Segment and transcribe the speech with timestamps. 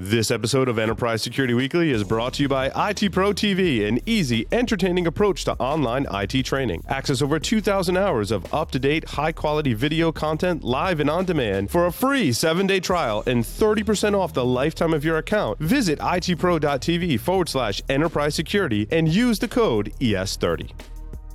[0.00, 3.98] This episode of Enterprise Security Weekly is brought to you by IT Pro TV, an
[4.06, 6.84] easy, entertaining approach to online IT training.
[6.86, 11.24] Access over 2,000 hours of up to date, high quality video content live and on
[11.24, 15.58] demand for a free seven day trial and 30% off the lifetime of your account.
[15.58, 20.70] Visit itpro.tv forward slash enterprise security and use the code ES30.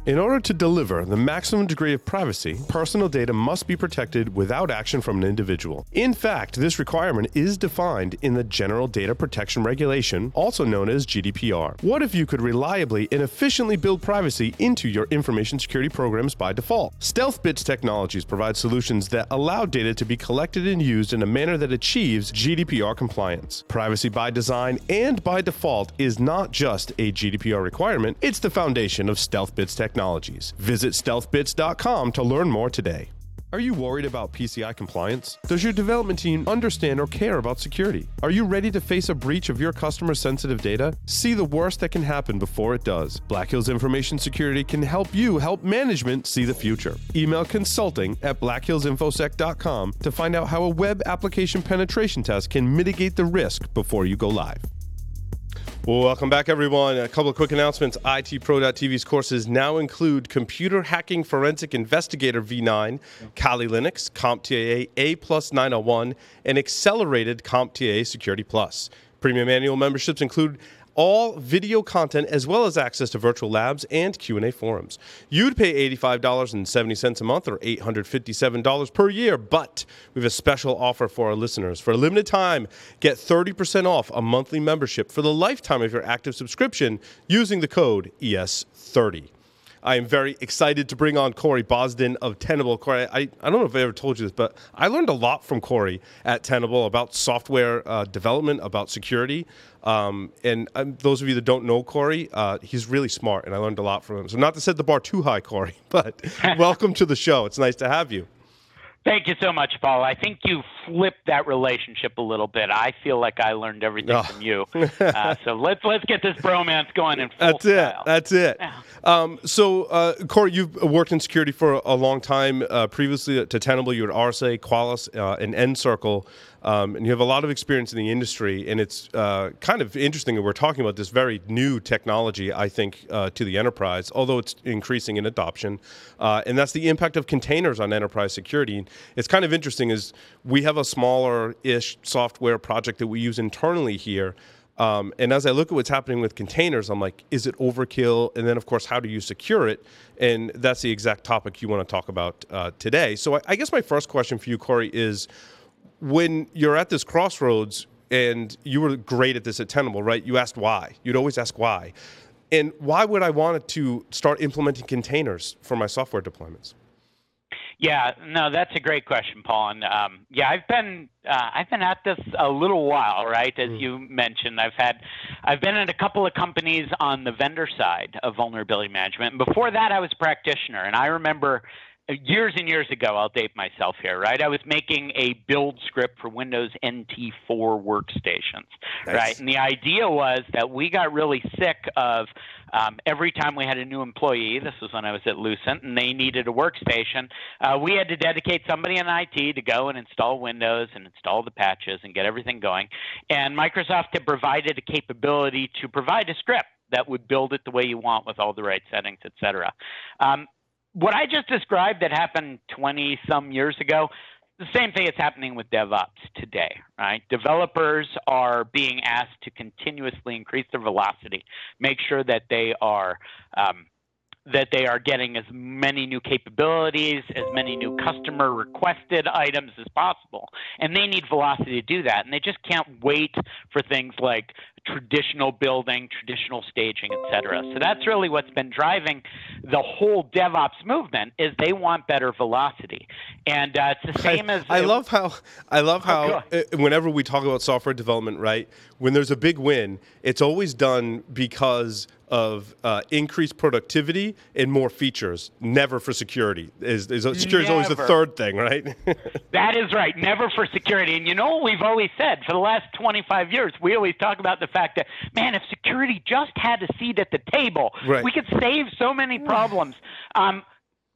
[0.05, 4.69] In order to deliver the maximum degree of privacy, personal data must be protected without
[4.69, 5.87] action from an individual.
[5.93, 11.05] In fact, this requirement is defined in the General Data Protection Regulation, also known as
[11.05, 11.81] GDPR.
[11.81, 16.51] What if you could reliably and efficiently build privacy into your information security programs by
[16.51, 16.99] default?
[16.99, 21.55] StealthBits Technologies provides solutions that allow data to be collected and used in a manner
[21.55, 23.63] that achieves GDPR compliance.
[23.69, 29.07] Privacy by design and by default is not just a GDPR requirement, it's the foundation
[29.07, 30.53] of StealthBits Technologies technologies.
[30.57, 33.09] Visit stealthbits.com to learn more today.
[33.51, 35.37] Are you worried about PCI compliance?
[35.45, 38.07] Does your development team understand or care about security?
[38.23, 40.97] Are you ready to face a breach of your customer sensitive data?
[41.05, 43.19] See the worst that can happen before it does.
[43.27, 46.95] Black Hills Information Security can help you help management see the future.
[47.15, 53.15] Email consulting at blackhillsinfosec.com to find out how a web application penetration test can mitigate
[53.15, 54.63] the risk before you go live.
[55.85, 56.97] Well, welcome back, everyone.
[56.97, 57.97] A couple of quick announcements.
[58.05, 63.01] ITPro.tv's courses now include Computer Hacking Forensic Investigator V9,
[63.35, 68.89] Kali Linux, CompTIA A plus 901, and Accelerated CompTIA Security Plus.
[69.19, 70.57] Premium annual memberships include
[70.95, 74.99] all video content as well as access to virtual labs and q&a forums.
[75.29, 79.37] You'd pay $85.70 a month or $857 per year.
[79.37, 81.79] But we have a special offer for our listeners.
[81.79, 82.67] For a limited time
[82.99, 87.67] get 30% off a monthly membership for the lifetime of your active subscription using the
[87.67, 89.29] code es30
[89.83, 92.77] I am very excited to bring on Corey Bodzin of Tenable.
[92.77, 95.13] Corey, I, I don't know if I ever told you this, but I learned a
[95.13, 99.45] lot from Corey at Tenable about software uh, development, about security.
[99.83, 103.53] Um, and um, those of you that don't know Corey, uh, he's really smart, and
[103.53, 104.29] I learned a lot from him.
[104.29, 106.21] So, not to set the bar too high, Corey, but
[106.57, 107.45] welcome to the show.
[107.45, 108.25] It's nice to have you.
[109.05, 110.01] Thank you so much, Paul.
[110.01, 112.69] I think you flipped that relationship a little bit.
[112.69, 114.23] I feel like I learned everything oh.
[114.23, 114.65] from you.
[114.99, 118.01] Uh, so let's let's get this bromance going in full That's style.
[118.01, 118.05] it.
[118.05, 118.61] That's it.
[119.03, 122.63] Um, so, uh, Corey, you've worked in security for a long time.
[122.69, 126.25] Uh, previously to Tenable, you were at RSA, Qualys, uh, and nCircle.
[126.63, 129.81] Um, and you have a lot of experience in the industry, and it's uh, kind
[129.81, 133.57] of interesting that we're talking about this very new technology, I think, uh, to the
[133.57, 135.79] enterprise, although it's increasing in adoption.
[136.19, 138.85] Uh, and that's the impact of containers on enterprise security.
[139.17, 140.13] It's kind of interesting is
[140.45, 144.35] we have a smaller-ish software project that we use internally here.
[144.77, 148.35] Um, and as I look at what's happening with containers, I'm like, is it overkill?
[148.35, 149.85] And then, of course, how do you secure it?
[150.17, 153.15] And that's the exact topic you want to talk about uh, today.
[153.15, 155.27] So I, I guess my first question for you, Corey, is
[156.03, 160.23] when you're at this crossroads and you were great at this at Tenable, right?
[160.23, 160.95] You asked why.
[161.03, 161.93] You'd always ask why.
[162.51, 166.73] And why would I want to start implementing containers for my software deployments?
[167.79, 169.71] Yeah, no, that's a great question, Paul.
[169.71, 173.53] And um, yeah, I've been uh, I've been at this a little while, right?
[173.57, 173.79] As mm.
[173.79, 174.97] you mentioned, I've had
[175.43, 179.33] I've been at a couple of companies on the vendor side of vulnerability management.
[179.33, 181.63] And before that, I was a practitioner, and I remember
[182.09, 184.41] years and years ago, I'll date myself here, right?
[184.41, 188.67] I was making a build script for Windows NT4 workstations,
[189.05, 189.15] nice.
[189.15, 189.39] right?
[189.39, 192.27] And the idea was that we got really sick of
[192.73, 195.83] um, every time we had a new employee, this was when I was at Lucent,
[195.83, 197.29] and they needed a workstation,
[197.61, 201.43] uh, we had to dedicate somebody in IT to go and install Windows and install
[201.43, 202.87] the patches and get everything going.
[203.29, 207.71] And Microsoft had provided a capability to provide a script that would build it the
[207.71, 209.73] way you want with all the right settings, et cetera.
[210.19, 210.47] Um,
[210.93, 214.09] what I just described that happened 20 some years ago,
[214.59, 217.23] the same thing is happening with DevOps today, right?
[217.29, 221.43] Developers are being asked to continuously increase their velocity,
[221.79, 223.17] make sure that they are
[223.57, 223.87] um,
[224.45, 229.85] that they are getting as many new capabilities, as many new customer requested items as
[229.95, 230.49] possible.
[230.79, 232.25] And they need velocity to do that.
[232.25, 233.33] And they just can't wait
[233.71, 234.51] for things like
[234.85, 237.61] traditional building, traditional staging, et cetera.
[237.73, 239.23] So that's really what's been driving
[239.63, 243.07] the whole DevOps movement is they want better velocity.
[243.47, 245.33] And uh, it's the same I, as I love how
[245.69, 248.67] I love how oh, whenever we talk about software development, right?
[248.97, 254.89] When there's a big win, it's always done because of uh, increased productivity and more
[254.89, 255.51] features.
[255.59, 256.71] Never for security.
[256.81, 258.95] Is, is security is always the third thing, right?
[259.51, 260.17] that is right.
[260.17, 261.15] Never for security.
[261.15, 263.73] And you know what we've always said for the last 25 years?
[263.79, 267.31] We always talk about the fact that man, if security just had a seat at
[267.31, 268.23] the table, right.
[268.23, 269.95] we could save so many problems.
[270.35, 270.63] Um,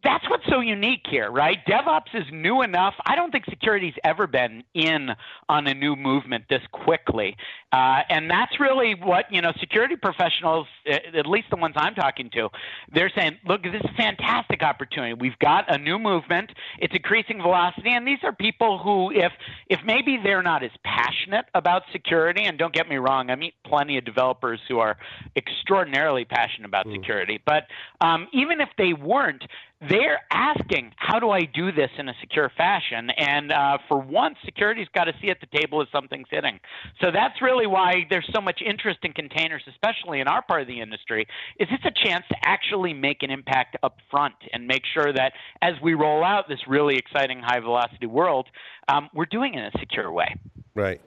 [0.07, 1.57] that's what's so unique here, right?
[1.68, 2.94] DevOps is new enough.
[3.06, 5.09] I don't think security's ever been in
[5.50, 7.36] on a new movement this quickly.
[7.74, 12.30] Uh, and that's really what, you know, security professionals, at least the ones I'm talking
[12.36, 12.48] to,
[12.94, 15.13] they're saying, look, this is a fantastic opportunity.
[15.13, 16.51] We've got a new movement.
[16.80, 17.89] It's increasing velocity.
[17.89, 19.33] And these are people who, if,
[19.68, 23.56] if maybe they're not as passionate about security, and don't get me wrong, I meet
[23.65, 24.95] plenty of developers who are
[25.36, 26.94] extraordinarily passionate about mm.
[26.94, 27.63] security, but
[28.00, 29.44] um, even if they weren't,
[29.79, 33.12] they're asking, how do I do this in a secure fashion?
[33.15, 36.59] And uh, for once, security's got to see at the table as something's hitting.
[37.00, 40.68] So that's really why there's so much interest in containers, especially in our part of
[40.68, 41.27] the industry.
[41.59, 45.33] Is it's a chance to actually make an impact up front and make sure that
[45.62, 48.47] as we roll out this really exciting high velocity world,
[48.88, 50.35] um, we're doing it in a secure way.
[50.73, 51.01] Right.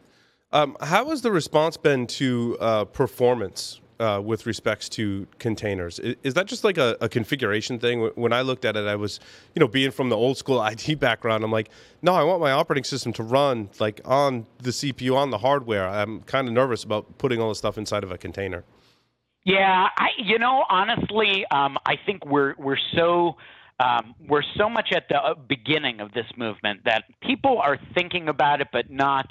[0.53, 5.99] Um, how has the response been to uh, performance uh, with respects to containers.
[5.99, 8.11] Is, is that just like a, a, configuration thing?
[8.15, 9.21] When I looked at it, I was,
[9.55, 11.69] you know, being from the old school IT background, I'm like,
[12.01, 15.87] no, I want my operating system to run like on the CPU, on the hardware.
[15.87, 18.65] I'm kind of nervous about putting all the stuff inside of a container.
[19.45, 23.37] Yeah, I, you know, honestly, um, I think we're we're so.
[23.83, 28.29] Um, we're so much at the uh, beginning of this movement that people are thinking
[28.29, 29.25] about it, but not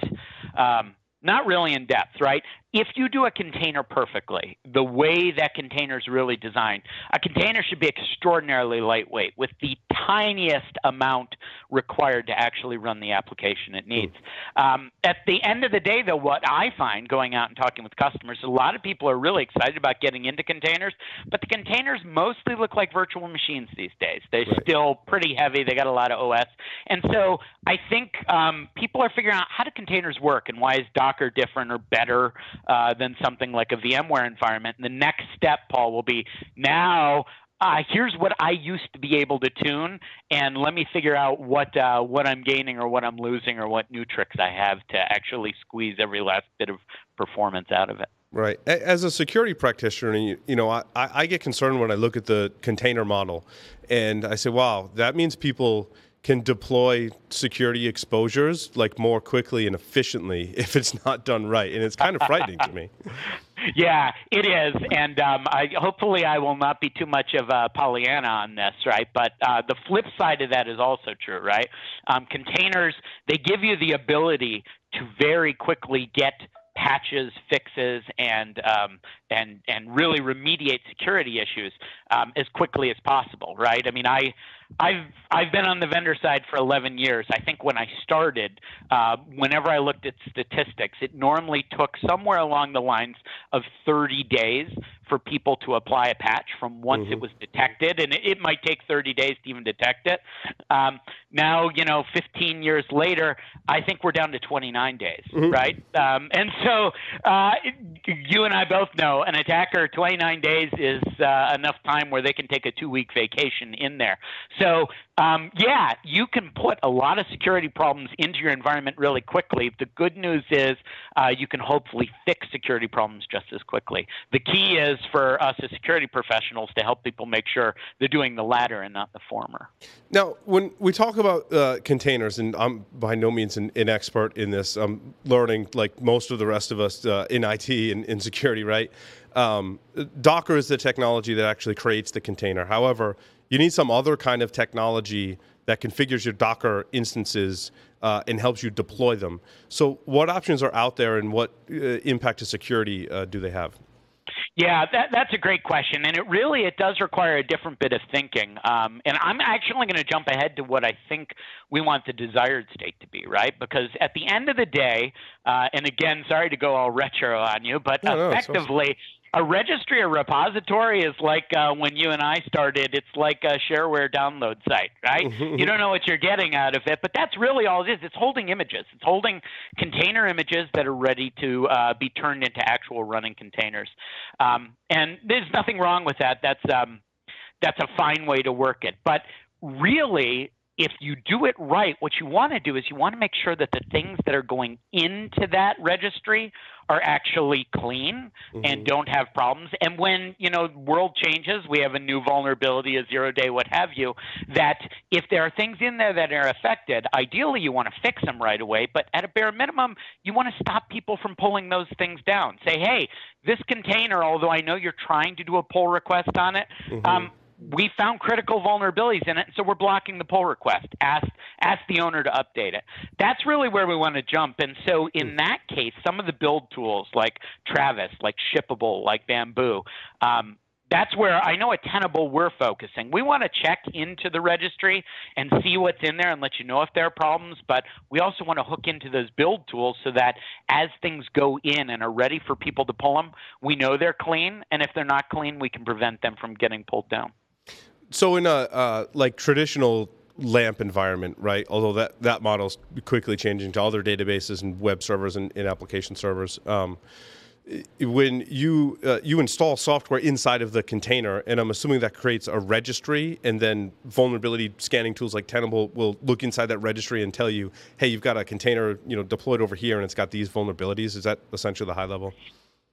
[0.57, 2.44] um, not really in depth, right?
[2.71, 7.63] If you do a container perfectly, the way that container is really designed, a container
[7.68, 9.75] should be extraordinarily lightweight with the
[10.07, 11.36] tiniest amount
[11.71, 14.13] required to actually run the application it needs.
[14.56, 17.83] Um, at the end of the day, though, what I find going out and talking
[17.83, 20.94] with customers, a lot of people are really excited about getting into containers,
[21.30, 24.21] but the containers mostly look like virtual machines these days.
[24.31, 24.62] They're right.
[24.62, 26.48] still pretty heavy, they got a lot of OS.
[26.88, 30.75] And so I think um, people are figuring out how do containers work and why
[30.75, 32.33] is Docker different or better
[32.67, 34.77] uh, than something like a VMware environment.
[34.77, 36.25] And the next step, Paul, will be
[36.56, 37.25] now
[37.61, 40.00] uh, here's what I used to be able to tune,
[40.31, 43.67] and let me figure out what uh, what I'm gaining or what I'm losing or
[43.67, 46.77] what new tricks I have to actually squeeze every last bit of
[47.17, 48.07] performance out of it.
[48.31, 48.59] Right.
[48.67, 52.53] As a security practitioner, you, know, I, I get concerned when I look at the
[52.61, 53.44] container model,
[53.89, 55.91] and I say, wow, that means people
[56.21, 61.83] can deploy security exposures like more quickly and efficiently if it's not done right and
[61.83, 62.89] it's kind of frightening to me
[63.75, 67.69] yeah it is and um, I, hopefully i will not be too much of a
[67.69, 71.69] pollyanna on this right but uh, the flip side of that is also true right
[72.07, 72.95] um, containers
[73.27, 74.63] they give you the ability
[74.94, 76.33] to very quickly get
[76.80, 79.00] patches, fixes, and um,
[79.30, 81.74] and and really remediate security issues
[82.12, 83.56] um, as quickly as possible.
[83.57, 83.86] Right?
[83.86, 84.33] I mean, I
[84.80, 87.25] I've I've been on the vendor side for 11 years.
[87.31, 92.39] I think when I started, uh, whenever I looked at statistics, it normally took somewhere
[92.39, 93.16] along the lines
[93.54, 94.69] of 30 days
[95.07, 97.13] for people to apply a patch from once mm-hmm.
[97.13, 100.21] it was detected, and it, it, might take 30 days to even detect it.
[100.69, 101.00] Um,
[101.31, 103.36] now, you know, 15 years later,
[103.68, 105.51] I think we're down to 29 days, mm-hmm.
[105.51, 105.75] right?
[105.95, 106.92] Um, and so,
[107.25, 107.51] uh,
[108.06, 112.33] you and I both know an attacker 29 days is uh, enough time where they
[112.33, 114.19] can take a two-week vacation in there.
[114.59, 114.88] So
[115.19, 119.69] um, yeah, you can put a lot of security problems into your environment really quickly.
[119.77, 120.77] The good news is
[121.17, 124.07] uh, you can hopefully fix security problems just as quickly.
[124.31, 128.35] The key is for us as security professionals to help people make sure they're doing
[128.35, 129.69] the latter and not the former.
[130.09, 134.38] Now, when we talk about uh, containers, and I'm by no means an, an, expert
[134.38, 138.06] in this, I'm learning like most of the rest of us uh, in IT and
[138.06, 138.89] in security, right?
[139.35, 139.80] Um,
[140.21, 142.66] Docker is the technology that actually creates the container.
[142.66, 143.18] However,
[143.49, 148.63] you need some other kind of technology that configures your Docker instances uh, and helps
[148.63, 149.41] you deploy them.
[149.68, 153.51] So, what options are out there, and what uh, impact to security uh, do they
[153.51, 153.77] have?
[154.56, 157.94] Yeah, that, that's a great question, and it really it does require a different bit
[157.94, 158.57] of thinking.
[158.63, 161.29] Um, and I'm actually going to jump ahead to what I think
[161.69, 163.53] we want the desired state to be, right?
[163.57, 165.13] Because at the end of the day,
[165.45, 168.94] uh, and again, sorry to go all retro on you, but no, effectively, no,
[169.33, 172.90] a registry or repository is like uh, when you and I started.
[172.94, 175.31] It's like a shareware download site, right?
[175.40, 178.00] you don't know what you're getting out of it, but that's really all it is.
[178.02, 178.86] It's holding images.
[178.94, 179.42] It's holding
[179.78, 183.90] container images that are ready to uh, be turned into actual running containers.
[184.40, 186.40] Um, and there's nothing wrong with that.
[186.42, 187.02] That's um,
[187.62, 188.95] that's a fine way to work it.
[189.04, 189.21] But
[189.62, 193.19] really, if you do it right, what you want to do is you want to
[193.19, 196.54] make sure that the things that are going into that registry
[196.88, 198.62] are actually clean mm-hmm.
[198.64, 199.69] and don't have problems.
[199.81, 203.68] And when, you know, world changes, we have a new vulnerability, a zero day, what
[203.69, 204.14] have you,
[204.56, 204.78] that
[205.12, 208.42] if there are things in there that are affected, ideally you want to fix them
[208.42, 211.88] right away, but at a bare minimum, you want to stop people from pulling those
[211.98, 212.57] things down.
[212.66, 213.09] Say, hey,
[213.45, 217.06] this container, although I know you're trying to do a pull request on it, mm-hmm.
[217.06, 220.87] um, we found critical vulnerabilities in it, so we're blocking the pull request.
[221.01, 221.28] Ask
[221.61, 222.83] ask the owner to update it.
[223.19, 224.56] That's really where we want to jump.
[224.59, 225.37] And so in hmm.
[225.37, 227.37] that case, some of the build tools like
[227.68, 229.81] Travis, like Shippable, like Bamboo,
[230.21, 230.57] um,
[230.89, 233.11] that's where I know at Tenable we're focusing.
[233.11, 235.04] We want to check into the registry
[235.37, 238.19] and see what's in there and let you know if there are problems, but we
[238.19, 240.33] also want to hook into those build tools so that
[240.69, 244.16] as things go in and are ready for people to pull them, we know they're
[244.19, 247.31] clean, and if they're not clean, we can prevent them from getting pulled down.
[248.11, 251.66] So in a uh, like traditional LAMP environment, right?
[251.69, 256.16] Although that that model's quickly changing to other databases and web servers and, and application
[256.16, 256.59] servers.
[256.66, 256.97] Um,
[258.01, 262.47] when you uh, you install software inside of the container, and I'm assuming that creates
[262.47, 267.31] a registry, and then vulnerability scanning tools like Tenable will look inside that registry and
[267.31, 270.31] tell you, hey, you've got a container, you know, deployed over here, and it's got
[270.31, 271.16] these vulnerabilities.
[271.16, 272.33] Is that essentially the high level?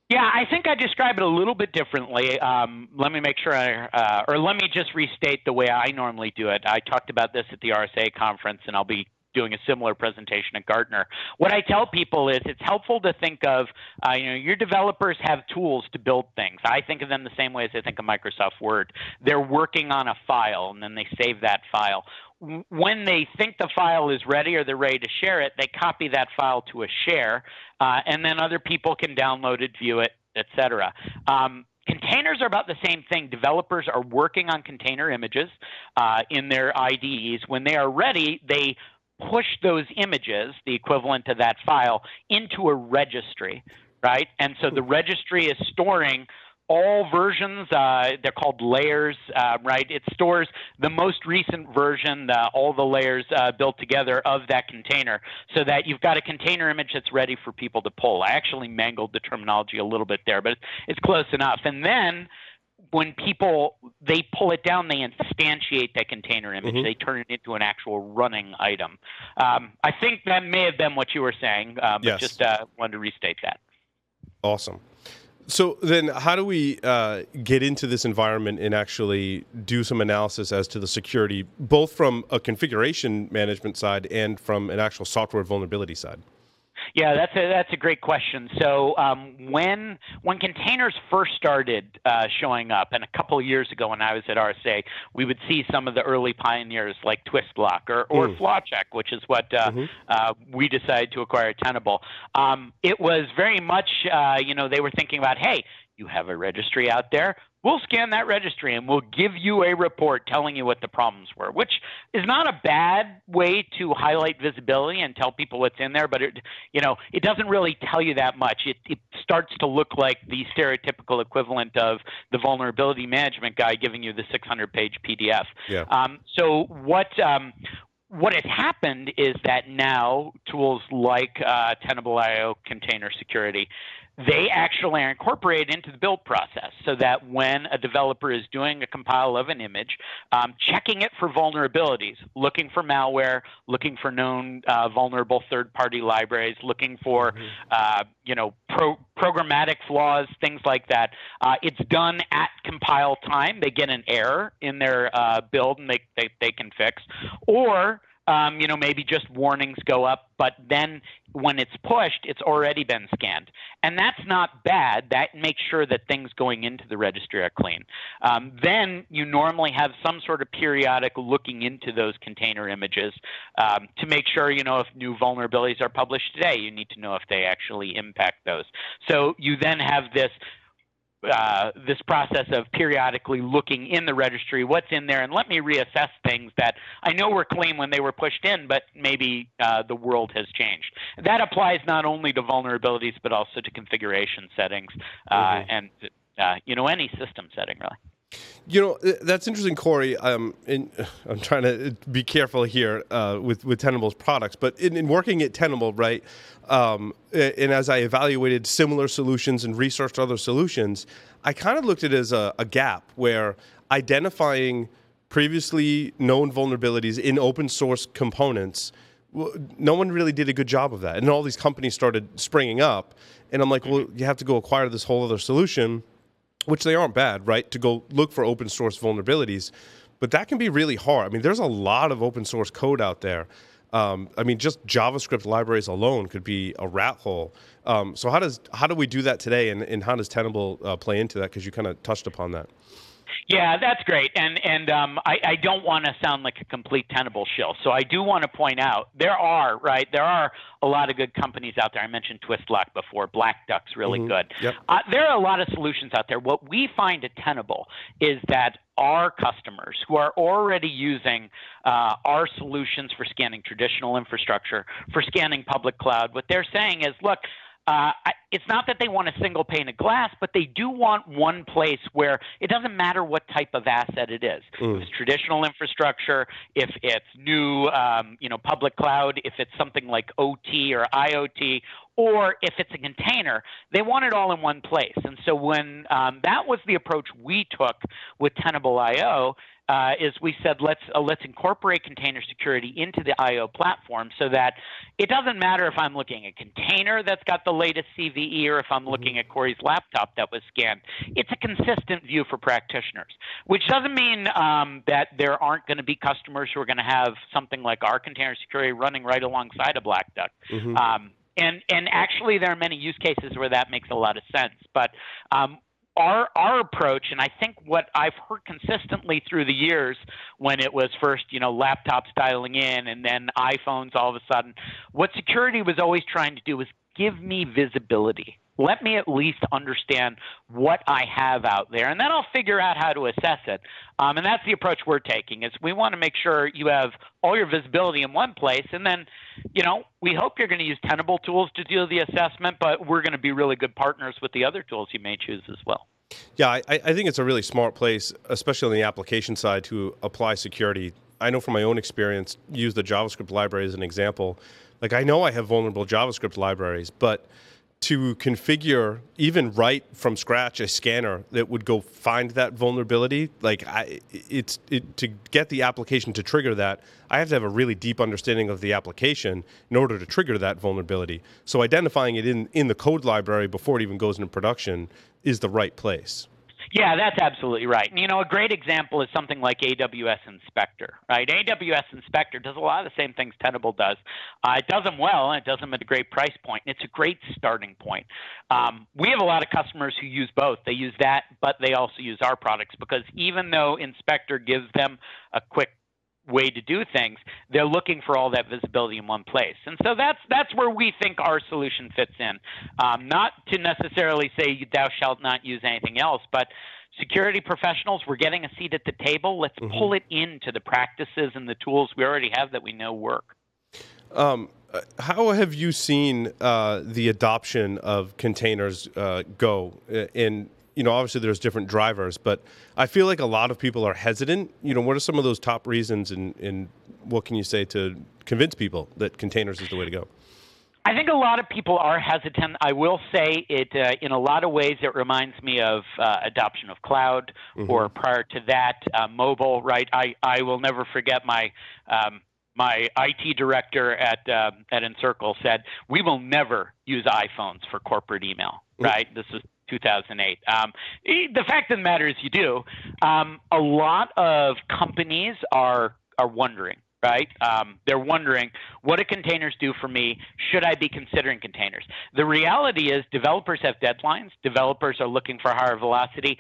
[0.09, 2.39] Yeah, I think I describe it a little bit differently.
[2.39, 5.91] Um, let me make sure I, uh, or let me just restate the way I
[5.91, 6.63] normally do it.
[6.65, 10.57] I talked about this at the RSA conference, and I'll be doing a similar presentation
[10.57, 11.07] at Gartner.
[11.39, 13.67] What I tell people is it's helpful to think of,
[14.03, 16.59] uh, you know, your developers have tools to build things.
[16.65, 18.93] I think of them the same way as I think of Microsoft Word.
[19.25, 22.05] They're working on a file and then they save that file.
[22.41, 26.09] When they think the file is ready or they're ready to share it, they copy
[26.09, 27.45] that file to a share,
[27.81, 30.93] uh, and then other people can download it, view it, etc.
[31.27, 33.29] Um, Containers are about the same thing.
[33.31, 35.49] Developers are working on container images
[35.97, 37.43] uh, in their IDEs.
[37.47, 38.77] When they are ready, they
[39.31, 43.63] push those images, the equivalent to that file, into a registry,
[44.03, 44.27] right?
[44.41, 46.27] And so the registry is storing
[46.69, 47.71] all versions.
[47.71, 49.87] Uh, they're called layers, uh, right?
[49.91, 54.69] It stores the most recent version, uh, all the layers uh, built together of that
[54.69, 55.21] container,
[55.55, 58.23] so that you've got a container image that's ready for people to pull.
[58.23, 60.59] I actually mangled the terminology a little bit there, but
[60.89, 61.61] it's close enough.
[61.65, 62.29] And then
[62.91, 66.75] when people they pull it down, they instantiate that container image.
[66.75, 66.85] Mm-hmm.
[66.85, 68.99] They turn it into an actual running item.
[69.37, 72.21] Um, I think that may have been what you were saying, uh, but yes.
[72.21, 73.61] just uh, wanted to restate that.
[74.43, 74.81] Awesome.
[75.49, 80.51] So then, how do we uh, get into this environment and actually do some analysis
[80.51, 85.45] as to the security, both from a configuration management side and from an actual software
[85.45, 86.21] vulnerability side?
[86.95, 88.49] Yeah, that's a that's a great question.
[88.61, 93.69] So um, when when containers first started uh, showing up, and a couple of years
[93.73, 94.83] ago when I was at RSA,
[95.15, 98.39] we would see some of the early pioneers like Twistlock or or mm.
[98.39, 99.85] FlawCheck, which is what uh, mm-hmm.
[100.09, 102.03] uh, we decided to acquire at Tenable.
[102.35, 105.65] Um, it was very much uh, you know they were thinking about hey
[105.97, 109.75] you have a registry out there we'll scan that registry and we'll give you a
[109.75, 111.73] report telling you what the problems were, which
[112.15, 116.23] is not a bad way to highlight visibility and tell people what's in there, but
[116.23, 116.39] it,
[116.73, 118.63] you know, it doesn't really tell you that much.
[118.67, 121.99] It, it starts to look like the stereotypical equivalent of
[122.31, 125.47] the vulnerability management guy giving you the 600-page PDF.
[125.69, 125.87] Yeah.
[125.91, 127.53] Um, so what um,
[128.09, 133.69] what has happened is that now tools like uh, Tenable.io container security
[134.19, 138.83] they actually are incorporated into the build process so that when a developer is doing
[138.83, 139.99] a compile of an image,
[140.33, 146.57] um, checking it for vulnerabilities, looking for malware, looking for known uh, vulnerable third-party libraries,
[146.63, 147.45] looking for mm-hmm.
[147.71, 151.11] uh, you know pro- programmatic flaws, things like that.
[151.43, 153.61] Uh, it's done at compile time.
[153.61, 157.03] They get an error in their uh, build and they, they, they can fix,
[157.47, 161.01] or um, you know, maybe just warnings go up, but then
[161.33, 163.51] when it's pushed, it's already been scanned.
[163.83, 165.05] And that's not bad.
[165.11, 167.85] That makes sure that things going into the registry are clean.
[168.23, 173.13] Um, then you normally have some sort of periodic looking into those container images
[173.59, 177.01] um, to make sure, you know, if new vulnerabilities are published today, you need to
[177.01, 178.65] know if they actually impact those.
[179.09, 180.31] So you then have this
[181.31, 185.61] uh, this process of periodically looking in the registry, what's in there, and let me
[185.61, 189.83] reassess things that I know were clean when they were pushed in, but maybe uh,
[189.87, 190.93] the world has changed.
[191.25, 194.91] That applies not only to vulnerabilities, but also to configuration settings
[195.31, 195.71] uh, mm-hmm.
[195.71, 195.91] and
[196.39, 197.97] uh, you know any system setting really.
[198.69, 200.17] You know that's interesting, Corey.
[200.17, 200.91] Um, in,
[201.29, 205.41] I'm trying to be careful here uh, with with Tenable's products, but in, in working
[205.43, 206.23] at Tenable, right?
[206.69, 211.07] Um, and as I evaluated similar solutions and researched other solutions,
[211.45, 213.55] I kind of looked at it as a, a gap where
[213.93, 214.89] identifying
[215.29, 218.91] previously known vulnerabilities in open source components
[219.79, 222.81] no one really did a good job of that and all these companies started springing
[222.81, 223.15] up
[223.53, 226.03] and i'm like well you have to go acquire this whole other solution
[226.67, 227.71] which they aren't bad, right?
[227.71, 229.71] To go look for open source vulnerabilities,
[230.21, 231.27] but that can be really hard.
[231.27, 233.47] I mean, there's a lot of open source code out there.
[233.93, 237.55] Um, I mean, just JavaScript libraries alone could be a rat hole.
[237.87, 240.79] Um, so how does how do we do that today, and, and how does Tenable
[240.85, 241.51] uh, play into that?
[241.51, 242.69] Because you kind of touched upon that.
[243.49, 247.07] Yeah, that's great, and and um, I, I don't want to sound like a complete
[247.09, 250.51] Tenable shill, so I do want to point out there are right there are
[250.83, 252.03] a lot of good companies out there.
[252.03, 254.29] I mentioned Twistlock before, Black Duck's really Mhm.
[254.29, 254.55] good.
[254.61, 254.75] Yep.
[254.89, 256.41] Uh, there are a lot of solutions out there.
[256.41, 257.89] What we find at Tenable
[258.21, 261.51] is that our customers who are already using
[261.85, 267.15] uh, our solutions for scanning traditional infrastructure, for scanning public cloud, what they're saying is,
[267.23, 267.39] look,
[267.87, 268.13] uh,
[268.51, 271.65] it's not that they want a single pane of glass, but they do want one
[271.65, 274.63] place where it doesn't matter what type of asset it is.
[274.81, 274.97] Mm.
[274.97, 280.07] If it's traditional infrastructure, if it's new, um, you know, public cloud, if it's something
[280.07, 281.83] like OT or IoT,
[282.17, 283.63] or if it's a container,
[283.93, 285.13] they want it all in one place.
[285.25, 287.97] And so when um, that was the approach we took
[288.39, 289.55] with Tenable.io,
[289.89, 294.49] uh, is we said let's uh, let's incorporate container security into the IO platform so
[294.49, 294.75] that
[295.19, 298.81] it doesn't matter if I'm looking at a container that's got the latest CVE or
[298.81, 301.01] if I'm looking at Corey's laptop that was scanned.
[301.37, 303.33] It's a consistent view for practitioners,
[303.67, 307.03] which doesn't mean um, that there aren't going to be customers who are going to
[307.03, 310.51] have something like our container security running right alongside a Black Duck.
[310.71, 310.99] Mhm.
[310.99, 314.43] Um, and and actually, there are many use cases where that makes a lot of
[314.55, 314.75] sense.
[314.93, 315.13] But
[315.53, 315.79] um,
[316.17, 320.17] our our approach, and I think what I've heard consistently through the years,
[320.59, 324.53] when it was first you know laptops dialing in, and then iPhones all of a
[324.53, 324.75] sudden,
[325.13, 328.59] what security was always trying to do was give me visibility.
[328.79, 330.37] Let me at least understand
[330.69, 333.81] what I have out there, and then I'll figure out how to assess it.
[334.19, 335.63] Um, and that's the approach we're taking.
[335.63, 337.11] Is we want to make sure you have
[337.43, 339.27] all your visibility in one place, and then,
[339.73, 343.07] you know, we hope you're going to use Tenable tools to do the assessment, but
[343.07, 345.79] we're going to be really good partners with the other tools you may choose as
[345.87, 346.07] well.
[346.57, 350.17] Yeah, I, I think it's a really smart place, especially on the application side, to
[350.23, 351.13] apply security.
[351.41, 354.59] I know from my own experience, use the JavaScript library as an example.
[355.01, 357.47] Like I know I have vulnerable JavaScript libraries, but
[358.07, 363.85] to configure, even write from scratch a scanner that would go find that vulnerability, like
[363.85, 367.69] I, it's it, to get the application to trigger that, I have to have a
[367.69, 371.43] really deep understanding of the application in order to trigger that vulnerability.
[371.65, 375.09] So identifying it in in the code library before it even goes into production
[375.43, 376.47] is the right place.
[376.93, 378.09] Yeah, that's absolutely right.
[378.09, 381.49] And you know, a great example is something like AWS Inspector, right?
[381.49, 384.17] AWS Inspector does a lot of the same things Tenable does.
[384.63, 386.83] Uh, it does them well, and it does them at a great price point.
[386.87, 388.27] And it's a great starting point.
[388.71, 390.79] Um, we have a lot of customers who use both.
[390.87, 395.19] They use that, but they also use our products because even though Inspector gives them
[395.53, 395.91] a quick
[396.47, 397.39] way to do things,
[397.71, 399.77] they're looking for all that visibility in one place.
[399.87, 402.59] And so that's that's where we think our solution fits in.
[402.99, 406.69] Um, not to necessarily say thou shalt not use anything else, but
[407.19, 409.59] security professionals, we're getting a seat at the table.
[409.59, 409.91] Let's Mhm.
[409.91, 413.57] pull it into the practices and the tools we already have that we know work.
[414.35, 414.69] Um,
[415.19, 420.01] how have you seen uh, the adoption of containers uh, go?
[420.11, 422.63] Uh, In you know, obviously there's different drivers, but
[422.97, 424.73] I feel like a lot of people are hesitant.
[424.83, 426.89] You know, what are some of those top reasons, and, and
[427.23, 430.27] what can you say to convince people that containers is the way to go?
[431.05, 432.77] I think a lot of people are hesitant.
[432.81, 434.97] I will say it uh, in a lot of ways.
[435.03, 437.53] It reminds me of uh, adoption of cloud,
[437.87, 439.83] or prior to that, uh, mobile.
[439.83, 440.09] Right?
[440.13, 441.71] I I will never forget my.
[442.09, 442.41] Um,
[442.79, 448.45] my IT director at uh, at nCircle said, "We will never use iPhones for corporate
[448.45, 449.35] email." Right?
[449.35, 450.59] This is 2008.
[450.67, 450.93] Um,
[451.25, 452.85] the fact of the matter is, you do.
[453.23, 457.49] Um, a lot of companies are are wondering right?
[457.61, 458.71] Um, they're wondering,
[459.03, 460.39] what do containers do for me?
[460.71, 462.05] Should I be considering containers?
[462.37, 464.51] The reality is, developers have deadlines.
[464.63, 466.59] Developers are looking for higher velocity.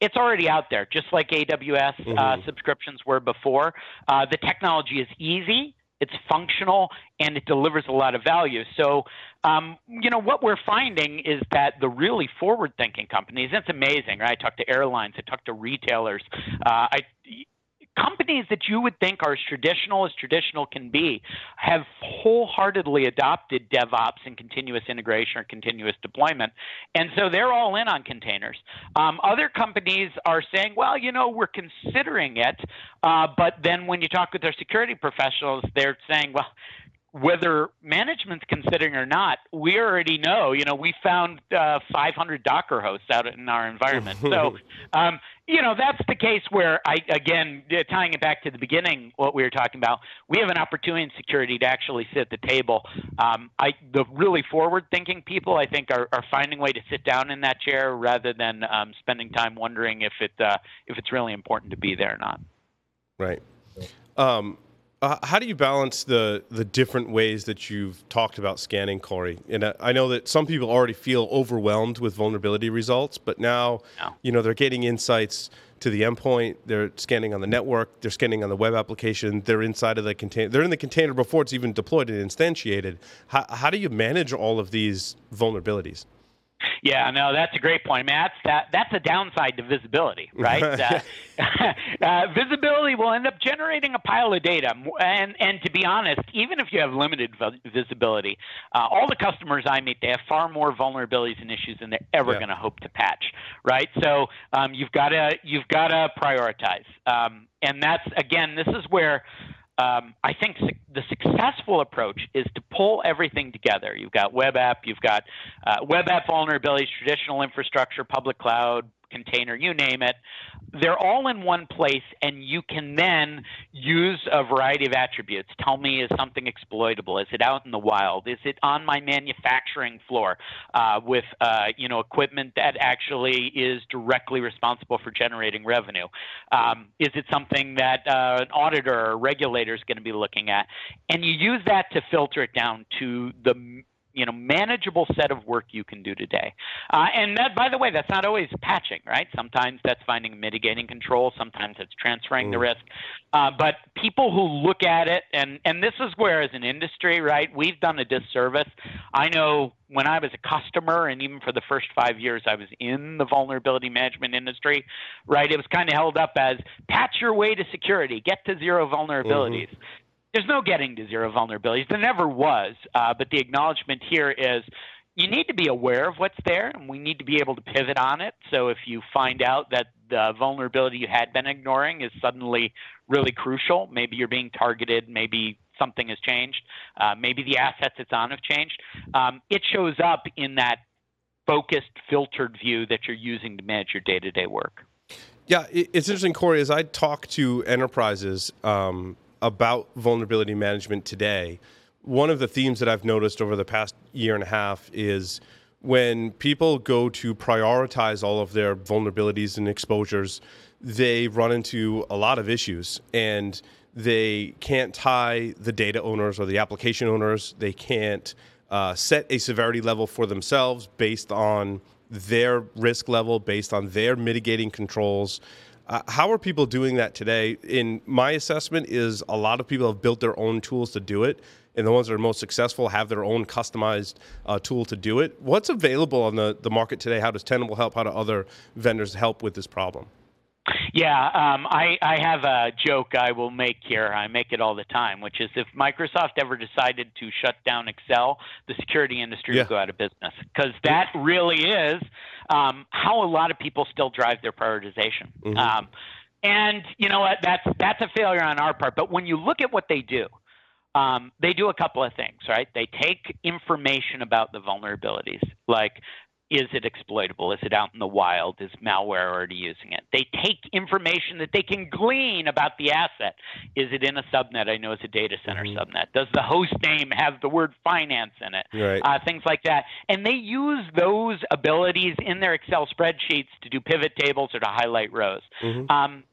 [0.00, 2.44] It's already out there, just like AWS uh, Mhm.
[2.44, 3.74] subscriptions were before.
[4.08, 6.82] Uh, the technology is easy, it's functional,
[7.22, 8.62] and it delivers a lot of value.
[8.78, 9.04] So,
[9.44, 9.64] um,
[10.04, 14.36] you know, what we're finding is that the really forward-thinking companies, it's amazing, right?
[14.38, 16.24] I talk to airlines, I talk to retailers,
[16.70, 17.00] uh, I
[17.96, 21.20] companies that you would think are as traditional as traditional can be
[21.56, 26.52] have wholeheartedly adopted DevOps and continuous integration or continuous deployment.
[26.94, 28.56] And so they're all in on containers.
[28.96, 32.56] Um, other companies are saying, well, you know, we're considering it.
[33.02, 36.46] Uh, but then when you talk with their security professionals, they're saying, well,
[37.12, 40.52] whether management's considering or not, we already know.
[40.52, 44.18] You know, we found uh, 500 Docker hosts out in our environment.
[44.22, 44.56] so,
[44.94, 48.58] um, you know, that's the case where I, again, uh, tying it back to the
[48.58, 49.98] beginning, what we were talking about,
[50.28, 52.82] we have an opportunity in security to actually sit at the table.
[53.18, 57.04] Um, I, the really forward-thinking people, I think, are, are finding a way to sit
[57.04, 61.12] down in that chair rather than um, spending time wondering if it uh, if it's
[61.12, 62.40] really important to be there or not.
[63.18, 63.42] Right.
[64.16, 64.56] Um,
[65.02, 69.38] uh, how do you balance the the different ways that you've talked about scanning, Corey?
[69.48, 73.80] And I, I know that some people already feel overwhelmed with vulnerability results, but now,
[74.22, 76.56] you know, they're getting insights to the endpoint.
[76.66, 78.00] They're scanning on the network.
[78.00, 79.40] They're scanning on the web application.
[79.40, 80.48] They're inside of the container.
[80.48, 82.98] They're in the container before it's even deployed and instantiated.
[83.26, 86.06] How, how do you manage all of these vulnerabilities?
[86.82, 88.10] Yeah, no, that's a great point.
[88.10, 90.62] I mean, that's that, that's a downside to visibility, right?
[90.80, 91.00] uh,
[92.02, 96.20] uh, visibility will end up generating a pile of data, and and to be honest,
[96.32, 97.34] even if you have limited
[97.72, 98.38] visibility,
[98.74, 102.00] uh, all the customers I meet they have far more vulnerabilities and issues than they're
[102.12, 102.38] ever yeah.
[102.38, 103.24] going to hope to patch,
[103.64, 103.88] right?
[104.02, 108.84] So um, you've got to you've got to prioritize, um, and that's again, this is
[108.90, 109.22] where
[109.78, 113.94] um, I think su- the successful approach is to pull everything together.
[113.96, 115.24] You've got web app, you've got
[115.66, 120.16] uh, web app vulnerabilities, traditional infrastructure, public cloud, container, you name it.
[120.80, 125.50] They're all in one place, and you can then use a variety of attributes.
[125.62, 127.18] Tell me, is something exploitable?
[127.18, 128.26] Is it out in the wild?
[128.26, 130.38] Is it on my manufacturing floor
[130.74, 136.06] uh, with uh, you know equipment that actually is directly responsible for generating revenue?
[136.50, 140.48] Um, is it something that uh, an auditor or regulator is going to be looking
[140.48, 140.66] at?
[141.10, 145.44] And you use that to filter it down to the you know manageable set of
[145.46, 146.52] work you can do today.
[146.92, 149.26] Uh, and that, by the way, that's not always patching, right?
[149.34, 151.32] Sometimes that's finding mitigating control.
[151.36, 152.52] Sometimes it's transferring mm.
[152.52, 152.80] the risk.
[153.32, 157.20] Uh, but people who look at it, and and this is where, as an industry,
[157.20, 158.68] right, we've done a disservice.
[159.14, 162.54] I know when I was a customer, and even for the first five years I
[162.54, 164.84] was in the vulnerability management industry,
[165.26, 166.56] right, it was kind of held up as
[166.88, 169.68] patch your way to security, get to zero vulnerabilities.
[169.68, 170.01] Mm-hmm
[170.32, 171.88] there's no getting to zero vulnerabilities.
[171.88, 172.74] There never was.
[172.94, 174.62] Uh, but the acknowledgement here is
[175.14, 177.60] you need to be aware of what's there, and we need to be able to
[177.60, 178.34] pivot on it.
[178.50, 182.72] So if you find out that the vulnerability you had been ignoring is suddenly
[183.08, 186.62] really crucial, maybe you're being targeted, maybe something has changed,
[186.98, 188.80] uh, maybe the assets it's on have changed,
[189.14, 190.76] um, it shows up in that
[191.46, 194.84] focused, filtered view that you're using to manage your day to day work.
[195.46, 196.60] Yeah, it's interesting, Corey.
[196.60, 201.60] As I talk to enterprises, um, about vulnerability management today,
[202.02, 205.40] one of the themes that I've noticed over the past year and a half is
[205.80, 210.40] when people go to prioritize all of their vulnerabilities and exposures,
[210.80, 213.60] they run into a lot of issues and
[213.94, 217.54] they can't tie the data owners or the application owners.
[217.58, 218.34] They can't
[218.70, 224.16] uh, set a severity level for themselves based on their risk level, based on their
[224.16, 225.40] mitigating controls.
[225.92, 227.58] Uh, how are people doing that today?
[227.64, 231.22] In my assessment, is a lot of people have built their own tools to do
[231.24, 231.40] it,
[231.76, 234.14] and the ones that are most successful have their own customized
[234.46, 235.36] uh, tool to do it.
[235.42, 237.20] What's available on the, the market today?
[237.20, 237.94] How does Tenable help?
[237.94, 240.06] How do other vendors help with this problem?
[240.92, 244.08] Yeah, um, I, I have a joke I will make here.
[244.08, 247.88] I make it all the time, which is if Microsoft ever decided to shut down
[247.88, 249.62] Excel, the security industry yeah.
[249.62, 252.02] would go out of business because that really is
[252.50, 255.32] um, how a lot of people still drive their prioritization.
[255.42, 255.56] Mm-hmm.
[255.56, 255.88] Um,
[256.42, 257.38] and you know what?
[257.42, 258.94] That's that's a failure on our part.
[258.96, 260.26] But when you look at what they do,
[260.94, 262.68] um, they do a couple of things, right?
[262.74, 265.92] They take information about the vulnerabilities, like
[266.52, 267.50] is it exploitable?
[267.52, 268.56] Is it out in the wild?
[268.60, 270.02] Is malware already using it?
[270.12, 273.36] They take information that they can glean about the asset.
[273.74, 274.68] Is it in a subnet?
[274.68, 275.78] I know it's a data center mm-hmm.
[275.78, 276.12] subnet.
[276.12, 278.66] Does the host name have the word finance in it?
[278.74, 279.00] Right.
[279.02, 279.84] Uh, things like that.
[280.10, 284.68] And they use those abilities in their Excel spreadsheets to do pivot tables or to
[284.68, 285.42] highlight rows.
[285.62, 285.90] Mm-hmm.
[285.90, 286.24] Um,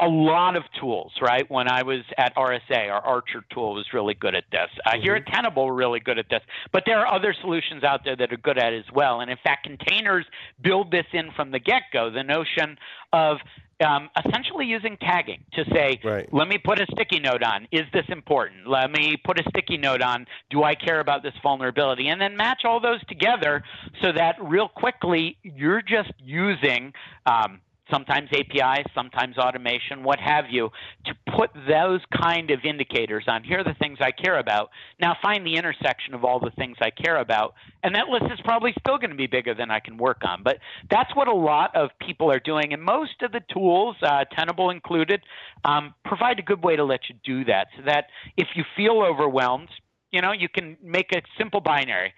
[0.00, 1.48] a lot of tools, right?
[1.50, 4.68] When I was at RSA, our Archer tool was really good at this.
[4.84, 5.02] Uh, mm-hmm.
[5.02, 6.42] Here at Tenable, we're really good at this.
[6.72, 9.20] But there are other solutions out there that are good at it as well.
[9.20, 10.24] And in fact, containers
[10.62, 12.78] build this in from the get go the notion
[13.12, 13.38] of
[13.84, 16.32] um, essentially using tagging to say, right.
[16.32, 17.68] let me put a sticky note on.
[17.70, 18.66] Is this important?
[18.66, 20.26] Let me put a sticky note on.
[20.50, 22.08] Do I care about this vulnerability?
[22.08, 23.62] And then match all those together
[24.02, 26.92] so that real quickly you're just using.
[27.26, 30.70] Um, sometimes APIs, sometimes automation, what have you,
[31.06, 33.44] to put those kind of indicators on.
[33.44, 34.70] Here are the things I care about.
[35.00, 37.54] Now find the intersection of all the things I care about.
[37.82, 40.42] And that list is probably still going to be bigger than I can work on.
[40.42, 40.58] But
[40.90, 42.72] that's what a lot of people are doing.
[42.72, 45.22] And most of the tools, uh, Tenable included,
[45.64, 49.02] um, provide a good way to let you do that so that if you feel
[49.02, 49.68] overwhelmed,
[50.10, 52.14] you know, you can make a simple binary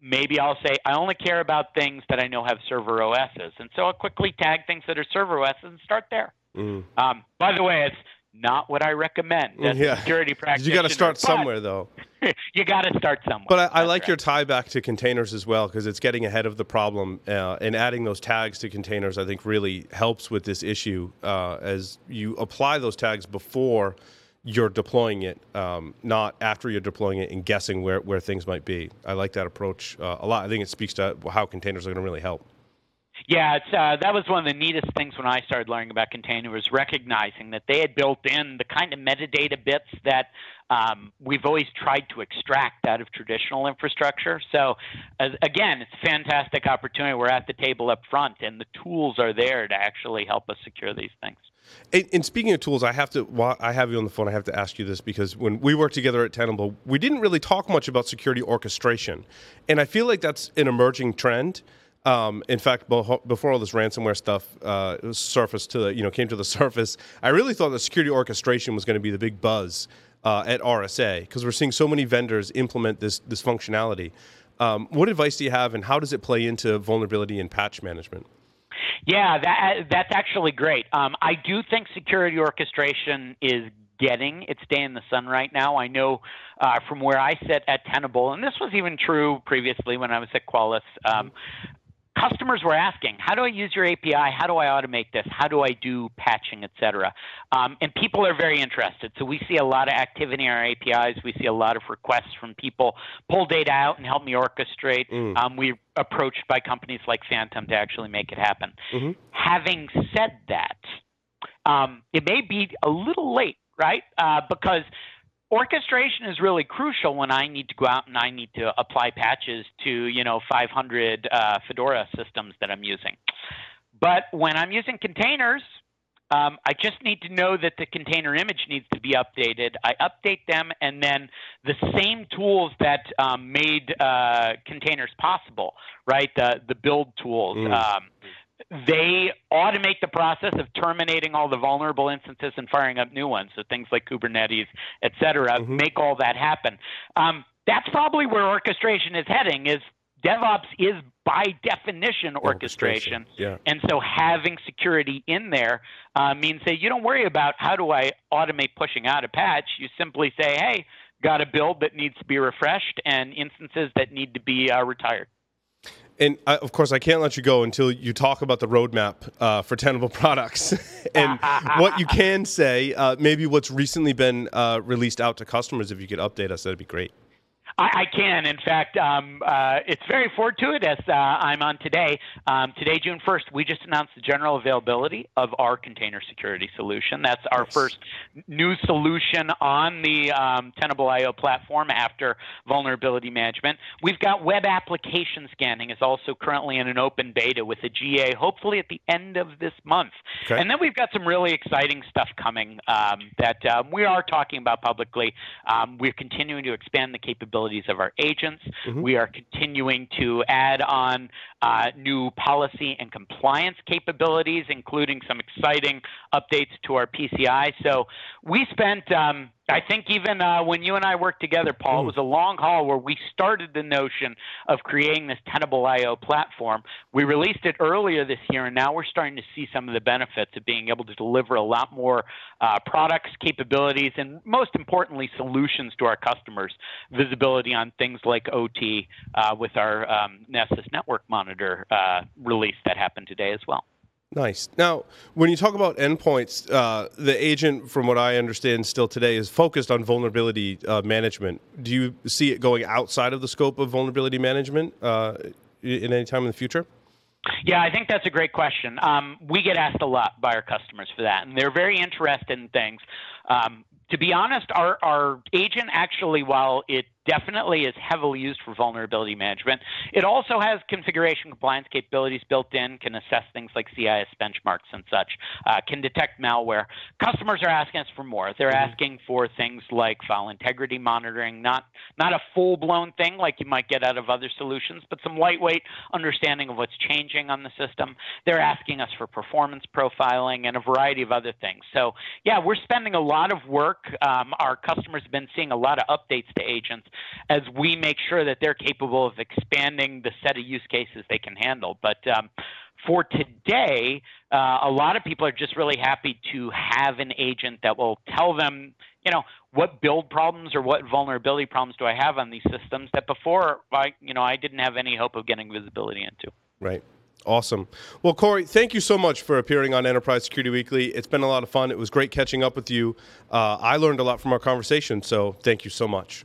[0.00, 3.70] maybe I'll say I only care about things that I know have server OSs, and
[3.76, 6.32] so I'll quickly tag things that are server OSs and start there.
[6.56, 6.84] Mm.
[6.96, 7.96] Um, by the way, it's
[8.32, 9.96] not what I recommend as yeah.
[9.96, 10.70] security practitioner.
[10.70, 11.88] You got to start somewhere, though.
[12.54, 13.46] you got to start somewhere.
[13.48, 14.08] But I, I like right.
[14.08, 17.56] your tie back to containers as well because it's getting ahead of the problem uh,
[17.60, 19.18] and adding those tags to containers.
[19.18, 23.96] I think really helps with this issue uh, as you apply those tags before
[24.42, 28.64] you're deploying it, um, not after you're deploying it and guessing where, where things might
[28.64, 28.90] be.
[29.04, 30.44] I like that approach uh, a lot.
[30.44, 32.46] I think it speaks to how containers are going to really help.
[33.28, 36.50] Yeah, uh, that was one of the neatest things when I started learning about container
[36.50, 40.28] was recognizing that they had built in the kind of metadata bits that
[40.70, 44.40] um, we've always tried to extract out of traditional infrastructure.
[44.52, 44.76] So,
[45.18, 47.14] uh, again, it's a fantastic opportunity.
[47.14, 50.56] We're at the table up front, and the tools are there to actually help us
[50.64, 51.38] secure these things.
[51.92, 53.24] And, and, speaking of tools, I have to.
[53.24, 55.60] While I have you on the phone, I have to ask you this because when
[55.60, 59.24] we worked together at Tenable, we didn't really talk much about security orchestration,
[59.68, 61.62] and I feel like that's an emerging trend.
[62.06, 66.28] Um, in fact, before all this ransomware stuff uh, surfaced to the, you know came
[66.28, 69.40] to the surface, I really thought that security orchestration was going to be the big
[69.40, 69.88] buzz
[70.24, 74.12] uh, at RSA because we're seeing so many vendors implement this this functionality.
[74.58, 77.82] Um, what advice do you have, and how does it play into vulnerability and patch
[77.82, 78.26] management?
[79.06, 80.86] Yeah, that that's actually great.
[80.92, 85.76] Um, I do think security orchestration is getting its day in the sun right now.
[85.76, 86.20] I know
[86.60, 90.18] uh, from where I sit at Tenable, and this was even true previously when I
[90.18, 90.80] was at Qualys.
[91.04, 91.32] Um,
[92.18, 94.12] customers were asking, how do I use your API?
[94.12, 95.26] How do I automate this?
[95.30, 97.12] How do I do patching, et cetera?
[97.52, 99.12] Um, and people are very interested.
[99.18, 101.18] So we see a lot of activity in our APIs.
[101.24, 102.94] We see a lot of requests from people,
[103.30, 105.08] pull data out and help me orchestrate.
[105.10, 105.36] Mm.
[105.36, 108.72] Um, we're approached by companies like Phantom to actually make it happen.
[108.92, 109.12] Mm-hmm.
[109.30, 110.76] Having said that,
[111.66, 114.02] um, it may be a little late, right?
[114.18, 114.82] Uh, because
[115.50, 119.10] orchestration is really crucial when I need to go out and I need to apply
[119.10, 123.16] patches to you know 500 uh, Fedora systems that I'm using.
[124.00, 125.62] But when I'm using containers,
[126.30, 129.74] um, I just need to know that the container image needs to be updated.
[129.82, 131.28] I update them, and then
[131.64, 135.74] the same tools that um, made uh, containers possible,
[136.06, 136.30] right?
[136.36, 137.56] The the build tools.
[137.56, 137.72] Mm.
[137.72, 138.02] Um,
[138.86, 143.50] they automate the process of terminating all the vulnerable instances and firing up new ones.
[143.56, 144.66] So things like Kubernetes,
[145.02, 145.76] et cetera, mm-hmm.
[145.76, 146.78] make all that happen.
[147.16, 149.66] Um, that's probably where orchestration is heading.
[149.66, 149.80] Is
[150.24, 150.94] DevOps is
[151.24, 153.26] by definition orchestration, orchestration.
[153.38, 153.56] Yeah.
[153.66, 155.82] and so having security in there
[156.14, 159.64] uh, means that you don't worry about how do I automate pushing out a patch.
[159.78, 160.86] You simply say, hey,
[161.22, 164.84] got a build that needs to be refreshed and instances that need to be uh,
[164.84, 165.28] retired.
[166.20, 169.30] And I, of course, I can't let you go until you talk about the roadmap
[169.40, 170.74] uh, for Tenable products
[171.14, 171.40] and
[171.78, 172.92] what you can say.
[172.92, 175.90] Uh, maybe what's recently been uh, released out to customers.
[175.90, 177.12] If you could update us, that'd be great.
[177.80, 178.44] I, I can.
[178.44, 180.98] In fact, um, uh, it's very fortuitous.
[181.08, 182.20] Uh, I'm on today.
[182.46, 187.22] Um, today, June 1st, we just announced the general availability of our container security solution.
[187.22, 187.72] That's our nice.
[187.72, 187.98] first
[188.46, 192.36] new solution on the um, Tenable.io platform after
[192.68, 193.78] vulnerability management.
[194.02, 198.34] We've got web application scanning is also currently in an open beta with a GA,
[198.34, 200.12] hopefully at the end of this month.
[200.44, 200.60] Okay.
[200.60, 204.58] And then we've got some really exciting stuff coming um, that um, we are talking
[204.58, 205.32] about publicly.
[205.66, 208.62] Um, we're continuing to expand the capability capabilities of our agents.
[208.86, 209.02] Mm-hmm.
[209.02, 211.28] We are continuing to add on
[211.62, 216.00] uh, new policy and compliance capabilities, including some exciting
[216.34, 217.72] updates to our PCI.
[217.82, 218.06] So
[218.44, 222.06] we spent um, I think even uh, when you and I worked together, Paul, it
[222.06, 224.34] was a long haul where we started the notion
[224.68, 226.82] of creating this Tenable IO platform.
[227.12, 230.00] We released it earlier this year, and now we're starting to see some of the
[230.00, 232.24] benefits of being able to deliver a lot more
[232.60, 236.74] uh, products, capabilities, and most importantly, solutions to our customers.
[237.12, 242.96] Visibility on things like OT uh, with our um, Nessus Network Monitor uh, release that
[242.96, 243.84] happened today as well.
[244.32, 244.68] Nice.
[244.78, 249.34] Now, when you talk about endpoints, uh, the agent, from what I understand still today,
[249.34, 251.60] is focused on vulnerability uh, management.
[251.82, 255.34] Do you see it going outside of the scope of vulnerability management uh,
[255.82, 256.86] in any time in the future?
[257.64, 259.00] Yeah, I think that's a great question.
[259.02, 262.56] Um, we get asked a lot by our customers for that, and they're very interested
[262.56, 263.00] in things.
[263.48, 268.74] Um, to be honest, our, our agent actually, while it definitely is heavily used for
[268.74, 269.80] vulnerability management.
[270.12, 275.04] It also has configuration compliance capabilities built in, can assess things like CIS benchmarks and
[275.08, 275.30] such,
[275.66, 276.86] uh, can detect malware.
[277.22, 278.52] Customers are asking us for more.
[278.58, 278.90] They're mm-hmm.
[278.90, 281.84] asking for things like file integrity monitoring, not
[282.18, 285.36] not a full blown thing like you might get out of other solutions, but some
[285.36, 288.16] lightweight understanding of what's changing on the system.
[288.44, 291.82] They're asking us for performance profiling and a variety of other things.
[291.94, 292.12] So
[292.44, 294.04] yeah, we're spending a lot of work.
[294.22, 297.06] Um, our customers have been seeing a lot of updates to agents
[297.48, 301.38] as we make sure that they're capable of expanding the set of use cases they
[301.38, 301.98] can handle.
[302.02, 302.50] But um,
[303.06, 307.80] for today, uh, a lot of people are just really happy to have an agent
[307.82, 312.14] that will tell them, you know, what build problems or what vulnerability problems do I
[312.14, 315.46] have on these systems that before I, you know, I didn't have any hope of
[315.46, 316.52] getting visibility into.
[316.80, 317.02] Right.
[317.46, 317.88] Awesome.
[318.22, 321.06] Well, Corey, thank you so much for appearing on Enterprise Security Weekly.
[321.06, 321.90] It's been a lot of fun.
[321.90, 323.16] It was great catching up with you.
[323.50, 326.44] Uh, I learned a lot from our conversation, so thank you so much.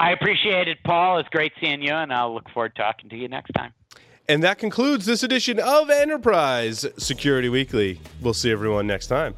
[0.00, 1.18] I appreciate it, Paul.
[1.18, 3.74] It's great seeing you, and I'll look forward to talking to you next time.
[4.30, 8.00] And that concludes this edition of Enterprise Security Weekly.
[8.22, 9.34] We'll see everyone next time.